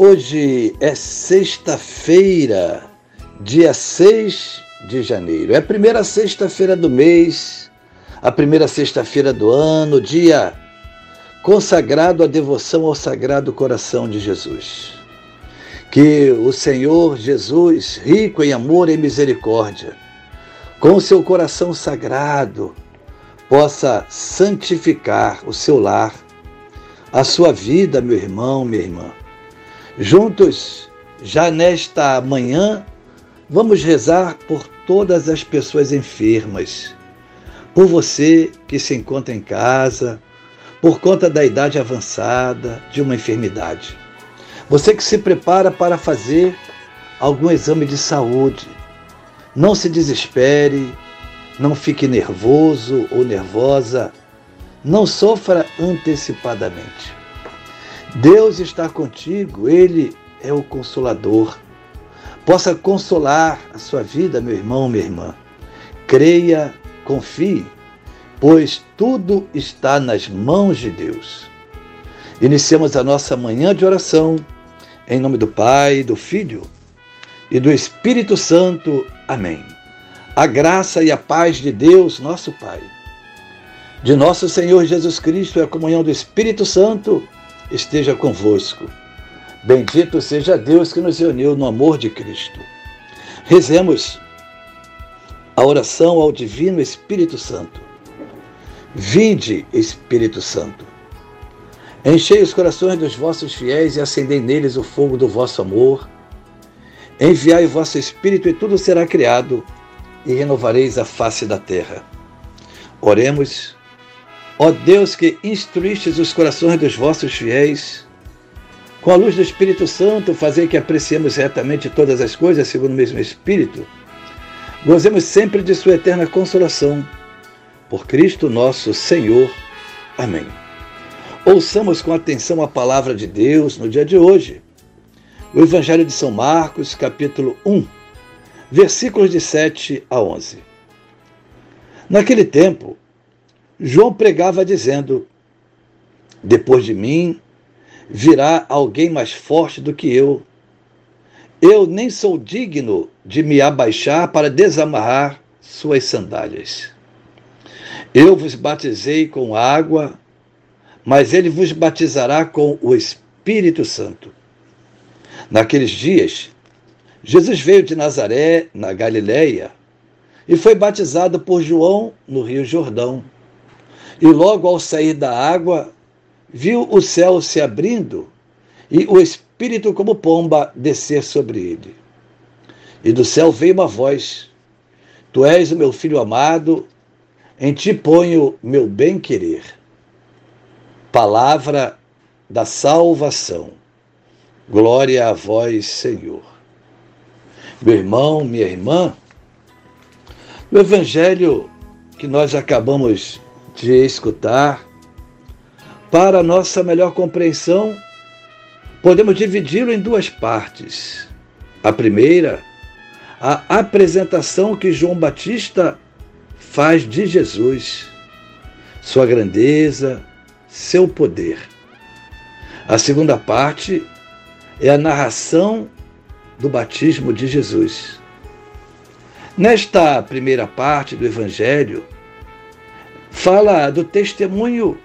Hoje 0.00 0.76
é 0.78 0.94
sexta-feira, 0.94 2.84
dia 3.40 3.74
6 3.74 4.62
de 4.88 5.02
janeiro. 5.02 5.52
É 5.52 5.56
a 5.56 5.62
primeira 5.62 6.04
sexta-feira 6.04 6.76
do 6.76 6.88
mês, 6.88 7.68
a 8.22 8.30
primeira 8.30 8.68
sexta-feira 8.68 9.32
do 9.32 9.50
ano, 9.50 10.00
dia 10.00 10.54
consagrado 11.42 12.22
à 12.22 12.28
devoção 12.28 12.86
ao 12.86 12.94
Sagrado 12.94 13.52
Coração 13.52 14.08
de 14.08 14.20
Jesus. 14.20 14.92
Que 15.90 16.30
o 16.30 16.52
Senhor 16.52 17.16
Jesus, 17.16 17.96
rico 17.96 18.44
em 18.44 18.52
amor 18.52 18.88
e 18.88 18.96
misericórdia, 18.96 19.96
com 20.78 20.94
o 20.94 21.00
seu 21.00 21.24
coração 21.24 21.74
sagrado, 21.74 22.72
possa 23.48 24.06
santificar 24.08 25.40
o 25.44 25.52
seu 25.52 25.76
lar, 25.76 26.14
a 27.12 27.24
sua 27.24 27.52
vida, 27.52 28.00
meu 28.00 28.16
irmão, 28.16 28.64
minha 28.64 28.82
irmã 28.84 29.17
Juntos, 30.00 30.88
já 31.24 31.50
nesta 31.50 32.20
manhã, 32.20 32.86
vamos 33.50 33.82
rezar 33.82 34.36
por 34.46 34.64
todas 34.86 35.28
as 35.28 35.42
pessoas 35.42 35.92
enfermas, 35.92 36.94
por 37.74 37.86
você 37.86 38.52
que 38.68 38.78
se 38.78 38.94
encontra 38.94 39.34
em 39.34 39.40
casa, 39.40 40.22
por 40.80 41.00
conta 41.00 41.28
da 41.28 41.44
idade 41.44 41.80
avançada 41.80 42.80
de 42.92 43.02
uma 43.02 43.16
enfermidade. 43.16 43.98
Você 44.70 44.94
que 44.94 45.02
se 45.02 45.18
prepara 45.18 45.68
para 45.68 45.98
fazer 45.98 46.56
algum 47.18 47.50
exame 47.50 47.84
de 47.84 47.98
saúde. 47.98 48.68
Não 49.56 49.74
se 49.74 49.88
desespere, 49.88 50.94
não 51.58 51.74
fique 51.74 52.06
nervoso 52.06 53.08
ou 53.10 53.24
nervosa, 53.24 54.12
não 54.84 55.04
sofra 55.04 55.66
antecipadamente. 55.80 57.17
Deus 58.16 58.58
está 58.58 58.88
contigo, 58.88 59.68
Ele 59.68 60.14
é 60.42 60.52
o 60.52 60.62
consolador. 60.62 61.58
Possa 62.44 62.74
consolar 62.74 63.60
a 63.74 63.78
sua 63.78 64.02
vida, 64.02 64.40
meu 64.40 64.54
irmão, 64.54 64.88
minha 64.88 65.04
irmã. 65.04 65.34
Creia, 66.06 66.74
confie, 67.04 67.66
pois 68.40 68.82
tudo 68.96 69.46
está 69.52 70.00
nas 70.00 70.28
mãos 70.28 70.78
de 70.78 70.90
Deus. 70.90 71.46
Iniciamos 72.40 72.96
a 72.96 73.04
nossa 73.04 73.36
manhã 73.36 73.74
de 73.74 73.84
oração 73.84 74.36
em 75.08 75.18
nome 75.18 75.38
do 75.38 75.46
Pai, 75.46 76.02
do 76.02 76.14
Filho 76.14 76.62
e 77.50 77.58
do 77.58 77.72
Espírito 77.72 78.36
Santo. 78.36 79.06
Amém. 79.26 79.64
A 80.36 80.46
graça 80.46 81.02
e 81.02 81.10
a 81.10 81.16
paz 81.16 81.56
de 81.56 81.72
Deus, 81.72 82.20
nosso 82.20 82.52
Pai, 82.52 82.80
de 84.02 84.14
nosso 84.14 84.48
Senhor 84.48 84.84
Jesus 84.84 85.18
Cristo 85.18 85.58
e 85.58 85.62
a 85.62 85.66
comunhão 85.66 86.02
do 86.02 86.10
Espírito 86.10 86.64
Santo 86.64 87.26
esteja 87.70 88.14
convosco. 88.14 88.90
Bendito 89.64 90.20
seja 90.20 90.56
Deus 90.56 90.92
que 90.92 91.00
nos 91.00 91.18
reuniu 91.18 91.56
no 91.56 91.66
amor 91.66 91.98
de 91.98 92.08
Cristo. 92.10 92.60
Rezemos 93.44 94.20
a 95.56 95.64
oração 95.64 96.20
ao 96.20 96.30
Divino 96.30 96.80
Espírito 96.80 97.36
Santo. 97.36 97.80
Vinde, 98.94 99.66
Espírito 99.72 100.40
Santo. 100.40 100.86
Enchei 102.04 102.42
os 102.42 102.54
corações 102.54 102.98
dos 102.98 103.16
vossos 103.16 103.54
fiéis 103.54 103.96
e 103.96 104.00
acendei 104.00 104.40
neles 104.40 104.76
o 104.76 104.82
fogo 104.82 105.16
do 105.16 105.28
vosso 105.28 105.60
amor. 105.60 106.08
Enviai 107.20 107.66
o 107.66 107.68
vosso 107.68 107.98
Espírito 107.98 108.48
e 108.48 108.52
tudo 108.52 108.78
será 108.78 109.06
criado, 109.06 109.64
e 110.24 110.32
renovareis 110.34 110.96
a 110.98 111.04
face 111.04 111.44
da 111.44 111.58
terra. 111.58 112.04
Oremos. 113.00 113.77
Ó 114.58 114.72
Deus 114.72 115.14
que 115.14 115.38
instruístes 115.44 116.18
os 116.18 116.32
corações 116.32 116.80
dos 116.80 116.96
vossos 116.96 117.32
fiéis, 117.32 118.04
com 119.00 119.12
a 119.12 119.16
luz 119.16 119.36
do 119.36 119.42
Espírito 119.42 119.86
Santo, 119.86 120.34
fazer 120.34 120.66
que 120.66 120.76
apreciemos 120.76 121.36
retamente 121.36 121.88
todas 121.88 122.20
as 122.20 122.34
coisas 122.34 122.66
segundo 122.66 122.90
o 122.90 122.96
mesmo 122.96 123.20
Espírito, 123.20 123.86
gozemos 124.84 125.22
sempre 125.22 125.62
de 125.62 125.74
Sua 125.76 125.94
eterna 125.94 126.26
consolação. 126.26 127.06
Por 127.88 128.06
Cristo 128.06 128.50
nosso 128.50 128.92
Senhor. 128.92 129.48
Amém. 130.18 130.46
Ouçamos 131.44 132.02
com 132.02 132.12
atenção 132.12 132.60
a 132.60 132.66
palavra 132.66 133.14
de 133.14 133.26
Deus 133.26 133.78
no 133.78 133.88
dia 133.88 134.04
de 134.04 134.18
hoje. 134.18 134.60
O 135.54 135.60
Evangelho 135.60 136.04
de 136.04 136.12
São 136.12 136.32
Marcos, 136.32 136.94
capítulo 136.96 137.56
1, 137.64 137.86
versículos 138.70 139.30
de 139.30 139.40
7 139.40 140.02
a 140.10 140.20
11. 140.20 140.58
Naquele 142.10 142.44
tempo, 142.44 142.98
João 143.80 144.12
pregava 144.12 144.64
dizendo: 144.64 145.26
Depois 146.42 146.84
de 146.84 146.94
mim 146.94 147.40
virá 148.10 148.66
alguém 148.68 149.10
mais 149.10 149.32
forte 149.32 149.80
do 149.80 149.94
que 149.94 150.12
eu. 150.12 150.42
Eu 151.60 151.86
nem 151.86 152.08
sou 152.10 152.38
digno 152.38 153.08
de 153.24 153.42
me 153.42 153.60
abaixar 153.60 154.30
para 154.32 154.48
desamarrar 154.48 155.40
suas 155.60 156.04
sandálias. 156.04 156.90
Eu 158.14 158.34
vos 158.36 158.54
batizei 158.54 159.28
com 159.28 159.54
água, 159.54 160.18
mas 161.04 161.34
ele 161.34 161.50
vos 161.50 161.72
batizará 161.72 162.44
com 162.44 162.78
o 162.80 162.94
Espírito 162.94 163.84
Santo. 163.84 164.32
Naqueles 165.50 165.90
dias, 165.90 166.50
Jesus 167.22 167.60
veio 167.60 167.82
de 167.82 167.94
Nazaré, 167.94 168.68
na 168.72 168.92
Galiléia, 168.92 169.70
e 170.48 170.56
foi 170.56 170.74
batizado 170.74 171.38
por 171.40 171.62
João 171.62 172.12
no 172.26 172.42
Rio 172.42 172.64
Jordão. 172.64 173.22
E 174.20 174.26
logo 174.26 174.66
ao 174.66 174.80
sair 174.80 175.14
da 175.14 175.32
água, 175.32 175.92
viu 176.48 176.88
o 176.90 177.00
céu 177.00 177.40
se 177.40 177.60
abrindo 177.60 178.28
e 178.90 179.06
o 179.06 179.20
Espírito 179.20 179.92
como 179.92 180.14
pomba 180.14 180.72
descer 180.74 181.22
sobre 181.22 181.60
ele. 181.60 181.94
E 183.04 183.12
do 183.12 183.24
céu 183.24 183.52
veio 183.52 183.74
uma 183.74 183.86
voz: 183.86 184.50
Tu 185.32 185.44
és 185.44 185.70
o 185.70 185.76
meu 185.76 185.92
filho 185.92 186.18
amado, 186.18 186.86
em 187.60 187.72
ti 187.72 187.94
ponho 187.94 188.56
meu 188.62 188.86
bem-querer. 188.86 189.62
Palavra 191.12 191.98
da 192.48 192.64
salvação. 192.64 193.70
Glória 194.68 195.28
a 195.28 195.32
vós, 195.32 195.86
Senhor. 195.86 196.42
Meu 197.80 197.94
irmão, 197.94 198.44
minha 198.44 198.66
irmã, 198.66 199.16
no 200.70 200.80
evangelho 200.80 201.70
que 202.18 202.26
nós 202.26 202.54
acabamos 202.54 203.40
de 203.80 204.04
escutar, 204.04 204.84
para 206.10 206.42
nossa 206.42 206.82
melhor 206.82 207.12
compreensão, 207.12 207.96
podemos 209.02 209.36
dividi-lo 209.36 209.92
em 209.92 210.00
duas 210.00 210.28
partes. 210.28 211.28
A 211.82 211.92
primeira, 211.92 212.60
a 213.40 213.78
apresentação 213.78 214.74
que 214.74 214.92
João 214.92 215.14
Batista 215.14 215.98
faz 216.58 217.08
de 217.08 217.26
Jesus, 217.26 218.08
sua 219.00 219.26
grandeza, 219.26 220.22
seu 220.68 221.06
poder. 221.06 221.58
A 222.88 222.98
segunda 222.98 223.36
parte 223.36 224.04
é 224.80 224.90
a 224.90 224.98
narração 224.98 225.88
do 226.58 226.68
batismo 226.68 227.32
de 227.32 227.46
Jesus. 227.46 228.18
Nesta 229.56 230.22
primeira 230.22 230.66
parte 230.66 231.14
do 231.14 231.26
Evangelho, 231.26 232.04
fala 233.38 233.88
do 233.88 234.02
testemunho 234.02 234.98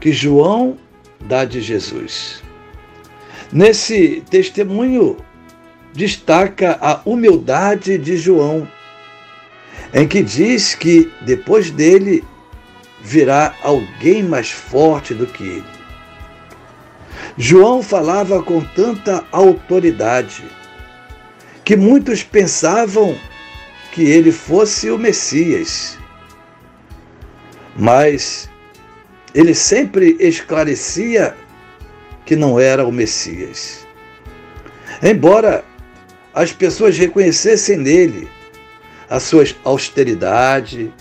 que 0.00 0.12
João 0.12 0.78
dá 1.20 1.44
de 1.44 1.60
Jesus. 1.60 2.40
Nesse 3.52 4.22
testemunho, 4.30 5.16
destaca 5.92 6.78
a 6.80 7.00
humildade 7.04 7.98
de 7.98 8.16
João, 8.16 8.68
em 9.92 10.06
que 10.06 10.22
diz 10.22 10.76
que 10.76 11.10
depois 11.22 11.72
dele 11.72 12.22
virá 13.02 13.52
alguém 13.60 14.22
mais 14.22 14.50
forte 14.50 15.12
do 15.12 15.26
que 15.26 15.42
ele. 15.42 15.78
João 17.36 17.82
falava 17.82 18.40
com 18.40 18.60
tanta 18.60 19.24
autoridade 19.32 20.44
que 21.64 21.76
muitos 21.76 22.22
pensavam 22.22 23.16
que 23.90 24.02
ele 24.02 24.30
fosse 24.30 24.90
o 24.90 24.98
Messias 24.98 25.98
mas 27.78 28.50
ele 29.32 29.54
sempre 29.54 30.16
esclarecia 30.18 31.36
que 32.26 32.34
não 32.34 32.58
era 32.58 32.84
o 32.84 32.90
Messias. 32.90 33.86
Embora 35.00 35.64
as 36.34 36.52
pessoas 36.52 36.98
reconhecessem 36.98 37.76
nele 37.76 38.28
a 39.08 39.20
sua 39.20 39.44
austeridade, 39.62 40.92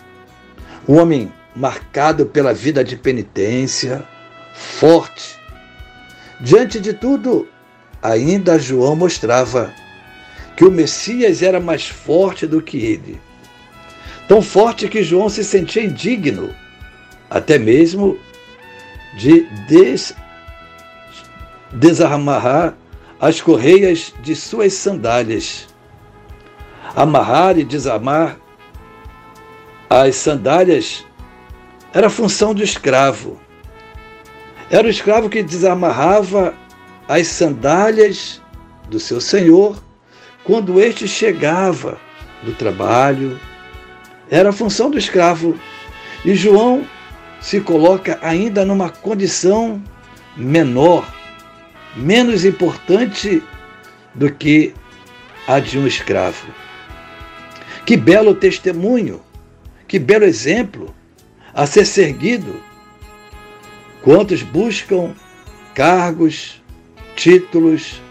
um 0.88 1.00
homem 1.00 1.34
marcado 1.56 2.28
pela 2.28 2.54
vida 2.54 2.84
de 2.84 2.96
penitência, 2.96 4.08
forte. 4.54 5.36
Diante 6.40 6.80
de 6.80 6.94
tudo, 6.94 7.48
ainda 8.02 8.60
João 8.60 8.96
mostrava 8.96 9.74
que 10.56 10.64
o 10.64 10.72
Messias 10.72 11.42
era 11.42 11.60
mais 11.60 11.88
forte 11.88 12.46
do 12.46 12.62
que 12.62 12.78
ele. 12.78 13.20
Tão 14.28 14.42
forte 14.42 14.88
que 14.88 15.04
João 15.04 15.30
se 15.30 15.44
sentia 15.44 15.84
indigno, 15.84 16.54
até 17.30 17.58
mesmo 17.58 18.18
de 19.18 19.42
des 19.68 20.14
desamarrar 21.72 22.76
as 23.20 23.42
correias 23.42 24.14
de 24.22 24.36
suas 24.36 24.74
sandálias. 24.74 25.68
Amarrar 26.96 27.58
e 27.58 27.64
desamar 27.64 28.38
as 29.90 30.16
sandálias 30.16 31.06
era 31.94 32.10
função 32.10 32.54
do 32.54 32.64
escravo. 32.64 33.40
Era 34.70 34.88
o 34.88 34.90
escravo 34.90 35.30
que 35.30 35.42
desamarrava 35.42 36.54
as 37.08 37.28
sandálias 37.28 38.42
do 38.90 39.00
seu 39.00 39.22
senhor 39.22 39.82
quando 40.44 40.80
este 40.80 41.08
chegava 41.08 41.98
do 42.44 42.54
trabalho. 42.54 43.40
Era 44.30 44.50
a 44.50 44.54
função 44.54 44.90
do 44.90 44.98
escravo. 44.98 45.58
E 46.26 46.36
João 46.36 46.86
se 47.42 47.62
coloca 47.62 48.20
ainda 48.22 48.66
numa 48.66 48.90
condição 48.90 49.82
menor 50.36 51.08
menos 51.96 52.46
importante 52.46 53.42
do 54.14 54.32
que 54.32 54.74
a 55.48 55.60
de 55.60 55.78
um 55.80 55.88
escravo. 55.88 56.48
Que 57.86 57.98
belo 57.98 58.36
testemunho, 58.36 59.22
que 59.88 59.98
belo 59.98 60.26
exemplo 60.26 60.94
a 61.54 61.66
ser 61.66 61.86
seguido. 61.86 62.62
Quantos 64.02 64.44
buscam 64.44 65.16
cargos, 65.74 66.62
títulos, 67.16 68.02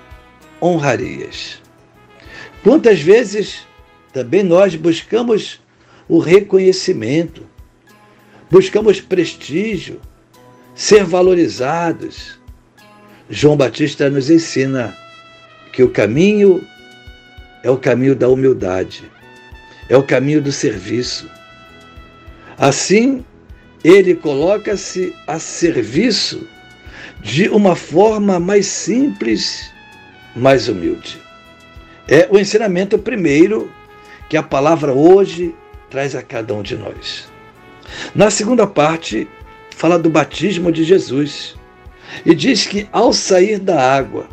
honrarias. 0.60 1.60
Quantas 2.62 3.00
vezes 3.00 3.66
também 4.12 4.42
nós 4.42 4.74
buscamos 4.74 5.60
o 6.08 6.18
reconhecimento, 6.18 7.46
buscamos 8.50 9.00
prestígio, 9.00 10.00
ser 10.74 11.04
valorizados, 11.04 12.38
João 13.28 13.56
Batista 13.56 14.08
nos 14.08 14.30
ensina 14.30 14.96
que 15.72 15.82
o 15.82 15.90
caminho 15.90 16.64
é 17.62 17.70
o 17.70 17.76
caminho 17.76 18.14
da 18.14 18.28
humildade, 18.28 19.10
é 19.88 19.96
o 19.96 20.02
caminho 20.02 20.40
do 20.40 20.52
serviço. 20.52 21.28
Assim, 22.56 23.24
ele 23.82 24.14
coloca-se 24.14 25.14
a 25.26 25.38
serviço 25.38 26.46
de 27.20 27.48
uma 27.48 27.74
forma 27.74 28.38
mais 28.38 28.66
simples, 28.66 29.72
mais 30.34 30.68
humilde. 30.68 31.20
É 32.06 32.28
o 32.30 32.38
ensinamento 32.38 32.96
primeiro 32.98 33.70
que 34.28 34.36
a 34.36 34.42
palavra 34.42 34.92
hoje 34.92 35.54
traz 35.90 36.14
a 36.14 36.22
cada 36.22 36.54
um 36.54 36.62
de 36.62 36.76
nós. 36.76 37.28
Na 38.14 38.30
segunda 38.30 38.66
parte, 38.66 39.28
fala 39.70 39.98
do 39.98 40.10
batismo 40.10 40.72
de 40.72 40.84
Jesus 40.84 41.54
e 42.24 42.34
diz 42.34 42.66
que 42.66 42.88
ao 42.92 43.12
sair 43.12 43.58
da 43.58 43.80
água, 43.80 44.28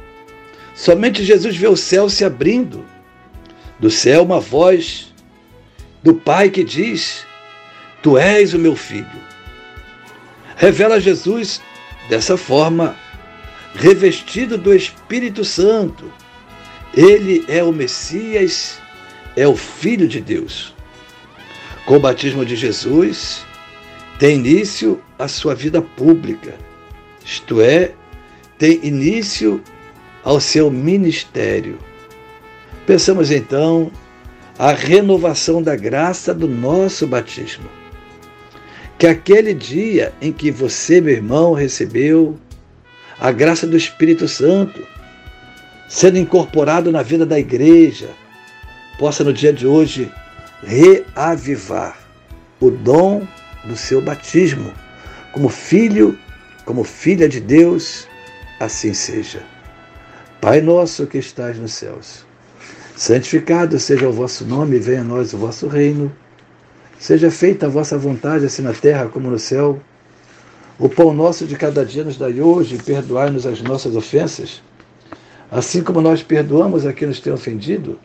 somente 0.76 1.24
Jesus 1.24 1.56
vê 1.56 1.68
o 1.68 1.76
céu 1.76 2.10
se 2.10 2.24
abrindo. 2.24 2.86
Do 3.80 3.90
céu, 3.90 4.24
uma 4.24 4.40
voz 4.40 5.14
do 6.02 6.14
Pai 6.14 6.50
que 6.50 6.64
diz: 6.64 7.26
Tu 8.02 8.18
és 8.18 8.54
o 8.54 8.60
meu 8.60 8.76
filho. 8.76 9.24
Revela 10.56 11.00
Jesus 11.00 11.62
dessa 12.08 12.38
forma, 12.38 12.96
revestido 13.76 14.58
do 14.58 14.74
Espírito 14.74 15.44
Santo. 15.44 16.12
Ele 16.96 17.44
é 17.48 17.64
o 17.64 17.72
Messias, 17.72 18.80
é 19.36 19.48
o 19.48 19.56
Filho 19.56 20.08
de 20.08 20.22
Deus. 20.22 20.74
Com 21.86 21.96
o 21.96 22.00
batismo 22.00 22.46
de 22.46 22.56
Jesus, 22.56 23.46
tem 24.18 24.38
início 24.38 25.02
a 25.20 25.28
sua 25.28 25.54
vida 25.54 25.82
pública 25.82 26.54
isto 27.26 27.62
é, 27.62 27.92
tem 28.58 28.80
início 28.84 29.64
ao 30.24 30.40
seu 30.40 30.70
ministério. 30.70 31.78
Pensamos 32.86 33.32
então 33.32 33.92
a 34.60 34.74
renovação 34.74 35.62
da 35.62 35.76
graça 35.76 36.34
do 36.34 36.48
nosso 36.48 37.08
batismo. 37.08 37.70
Que 38.98 39.08
aquele 39.08 39.54
dia 39.54 40.14
em 40.22 40.32
que 40.32 40.52
você, 40.52 41.02
meu 41.02 41.14
irmão, 41.14 41.54
recebeu 41.54 42.38
a 43.20 43.32
graça 43.32 43.66
do 43.66 43.78
Espírito 43.78 44.28
Santo, 44.28 44.86
sendo 45.88 46.18
incorporado 46.18 46.92
na 46.92 47.02
vida 47.02 47.26
da 47.26 47.40
igreja, 47.40 48.10
possa 49.00 49.24
no 49.24 49.34
dia 49.34 49.54
de 49.54 49.66
hoje 49.66 50.12
reavivar 50.66 51.98
o 52.60 52.70
dom 52.72 53.28
do 53.64 53.76
seu 53.76 54.02
batismo 54.02 54.74
como 55.32 55.50
filho 55.50 56.18
como 56.66 56.84
filha 56.84 57.28
de 57.28 57.40
Deus, 57.40 58.08
assim 58.60 58.94
seja. 58.94 59.44
Pai 60.40 60.62
nosso 60.62 61.08
que 61.08 61.18
estás 61.18 61.58
nos 61.58 61.74
céus, 61.74 62.26
santificado 62.96 63.80
seja 63.80 64.08
o 64.08 64.14
vosso 64.14 64.46
nome, 64.46 64.80
venha 64.80 65.02
a 65.02 65.04
nós 65.04 65.34
o 65.34 65.38
vosso 65.38 65.68
reino. 65.68 66.12
Seja 67.00 67.30
feita 67.30 67.66
a 67.66 67.70
vossa 67.70 67.98
vontade, 67.98 68.46
assim 68.46 68.62
na 68.62 68.74
terra 68.74 69.08
como 69.08 69.30
no 69.30 69.40
céu. 69.40 69.80
O 70.80 70.88
pão 70.88 71.14
nosso 71.14 71.46
de 71.46 71.56
cada 71.56 71.86
dia 71.86 72.04
nos 72.04 72.18
dai 72.18 72.40
hoje, 72.40 72.78
perdoai-nos 72.78 73.46
as 73.46 73.62
nossas 73.62 73.96
ofensas, 73.96 74.62
assim 75.52 75.84
como 75.84 76.02
nós 76.02 76.24
perdoamos 76.24 76.86
a 76.86 76.94
quem 76.94 77.08
nos 77.08 77.20
tem 77.20 77.32
ofendido. 77.32 78.00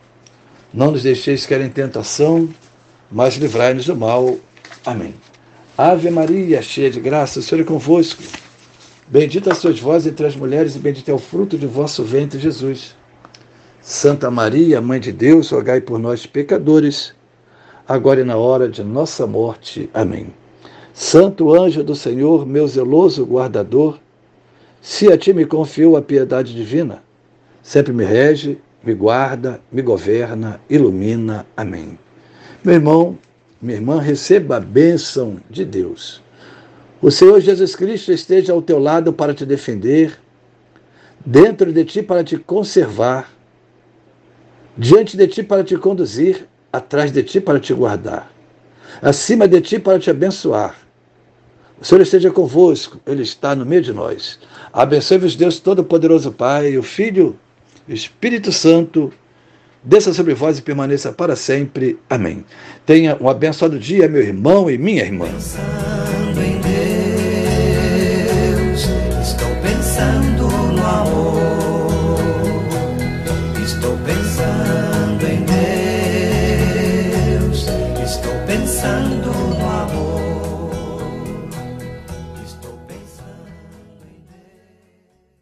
Não 0.73 0.91
nos 0.91 1.03
deixeis 1.03 1.45
cair 1.45 1.61
em 1.61 1.69
tentação, 1.69 2.49
mas 3.11 3.35
livrai-nos 3.35 3.85
do 3.85 3.95
mal. 3.95 4.37
Amém. 4.85 5.15
Ave 5.77 6.09
Maria, 6.11 6.61
cheia 6.61 6.91
de 6.91 6.99
graça, 6.99 7.39
o 7.39 7.41
Senhor 7.41 7.61
é 7.61 7.65
convosco. 7.65 8.21
Bendita 9.07 9.55
sois 9.55 9.79
vós 9.79 10.05
entre 10.05 10.27
as 10.27 10.35
mulheres, 10.35 10.75
e 10.75 10.79
bendito 10.79 11.09
é 11.09 11.13
o 11.13 11.17
fruto 11.17 11.57
de 11.57 11.65
vosso 11.65 12.03
ventre, 12.03 12.37
Jesus. 12.37 12.95
Santa 13.81 14.29
Maria, 14.29 14.81
Mãe 14.81 14.99
de 14.99 15.11
Deus, 15.11 15.49
rogai 15.49 15.81
por 15.81 15.97
nós, 15.97 16.25
pecadores, 16.25 17.15
agora 17.87 18.21
e 18.21 18.23
na 18.23 18.37
hora 18.37 18.69
de 18.69 18.83
nossa 18.83 19.25
morte. 19.25 19.89
Amém. 19.93 20.27
Santo 20.93 21.51
anjo 21.53 21.83
do 21.83 21.95
Senhor, 21.95 22.45
meu 22.45 22.67
zeloso 22.67 23.25
guardador, 23.25 23.97
se 24.81 25.11
a 25.11 25.17
ti 25.17 25.33
me 25.33 25.45
confiou 25.45 25.97
a 25.97 26.01
piedade 26.01 26.53
divina, 26.53 27.01
sempre 27.63 27.91
me 27.91 28.03
rege, 28.03 28.59
me 28.83 28.93
guarda, 28.93 29.59
me 29.71 29.81
governa, 29.81 30.59
ilumina. 30.69 31.45
Amém. 31.55 31.97
Meu 32.63 32.75
irmão, 32.75 33.17
minha 33.61 33.77
irmã, 33.77 33.99
receba 33.99 34.57
a 34.57 34.59
bênção 34.59 35.37
de 35.49 35.65
Deus. 35.65 36.21
O 37.01 37.11
Senhor 37.11 37.39
Jesus 37.39 37.75
Cristo 37.75 38.11
esteja 38.11 38.53
ao 38.53 38.61
teu 38.61 38.79
lado 38.79 39.13
para 39.13 39.33
te 39.33 39.45
defender, 39.45 40.19
dentro 41.25 41.71
de 41.71 41.85
ti 41.85 42.01
para 42.01 42.23
te 42.23 42.37
conservar, 42.37 43.31
diante 44.77 45.15
de 45.15 45.27
ti 45.27 45.43
para 45.43 45.63
te 45.63 45.77
conduzir, 45.77 46.47
atrás 46.71 47.11
de 47.11 47.23
ti 47.23 47.41
para 47.41 47.59
te 47.59 47.73
guardar, 47.73 48.31
acima 49.01 49.47
de 49.47 49.59
ti 49.61 49.79
para 49.79 49.99
te 49.99 50.09
abençoar. 50.09 50.75
O 51.81 51.85
Senhor 51.85 52.01
esteja 52.01 52.29
convosco, 52.29 52.99
Ele 53.05 53.23
está 53.23 53.55
no 53.55 53.65
meio 53.65 53.81
de 53.81 53.93
nós. 53.93 54.37
Abençoe-vos, 54.73 55.35
Deus 55.37 55.59
Todo-Poderoso 55.59 56.31
Pai, 56.33 56.77
o 56.77 56.83
Filho, 56.83 57.39
Espírito 57.93 58.51
Santo, 58.51 59.11
desça 59.83 60.13
sobre 60.13 60.33
vós 60.33 60.59
e 60.59 60.61
permaneça 60.61 61.11
para 61.11 61.35
sempre. 61.35 61.97
Amém. 62.09 62.45
Tenha 62.85 63.17
um 63.19 63.27
abençoado 63.27 63.79
dia, 63.79 64.07
meu 64.07 64.21
irmão 64.21 64.69
e 64.69 64.77
minha 64.77 65.03
irmã. 65.03 65.27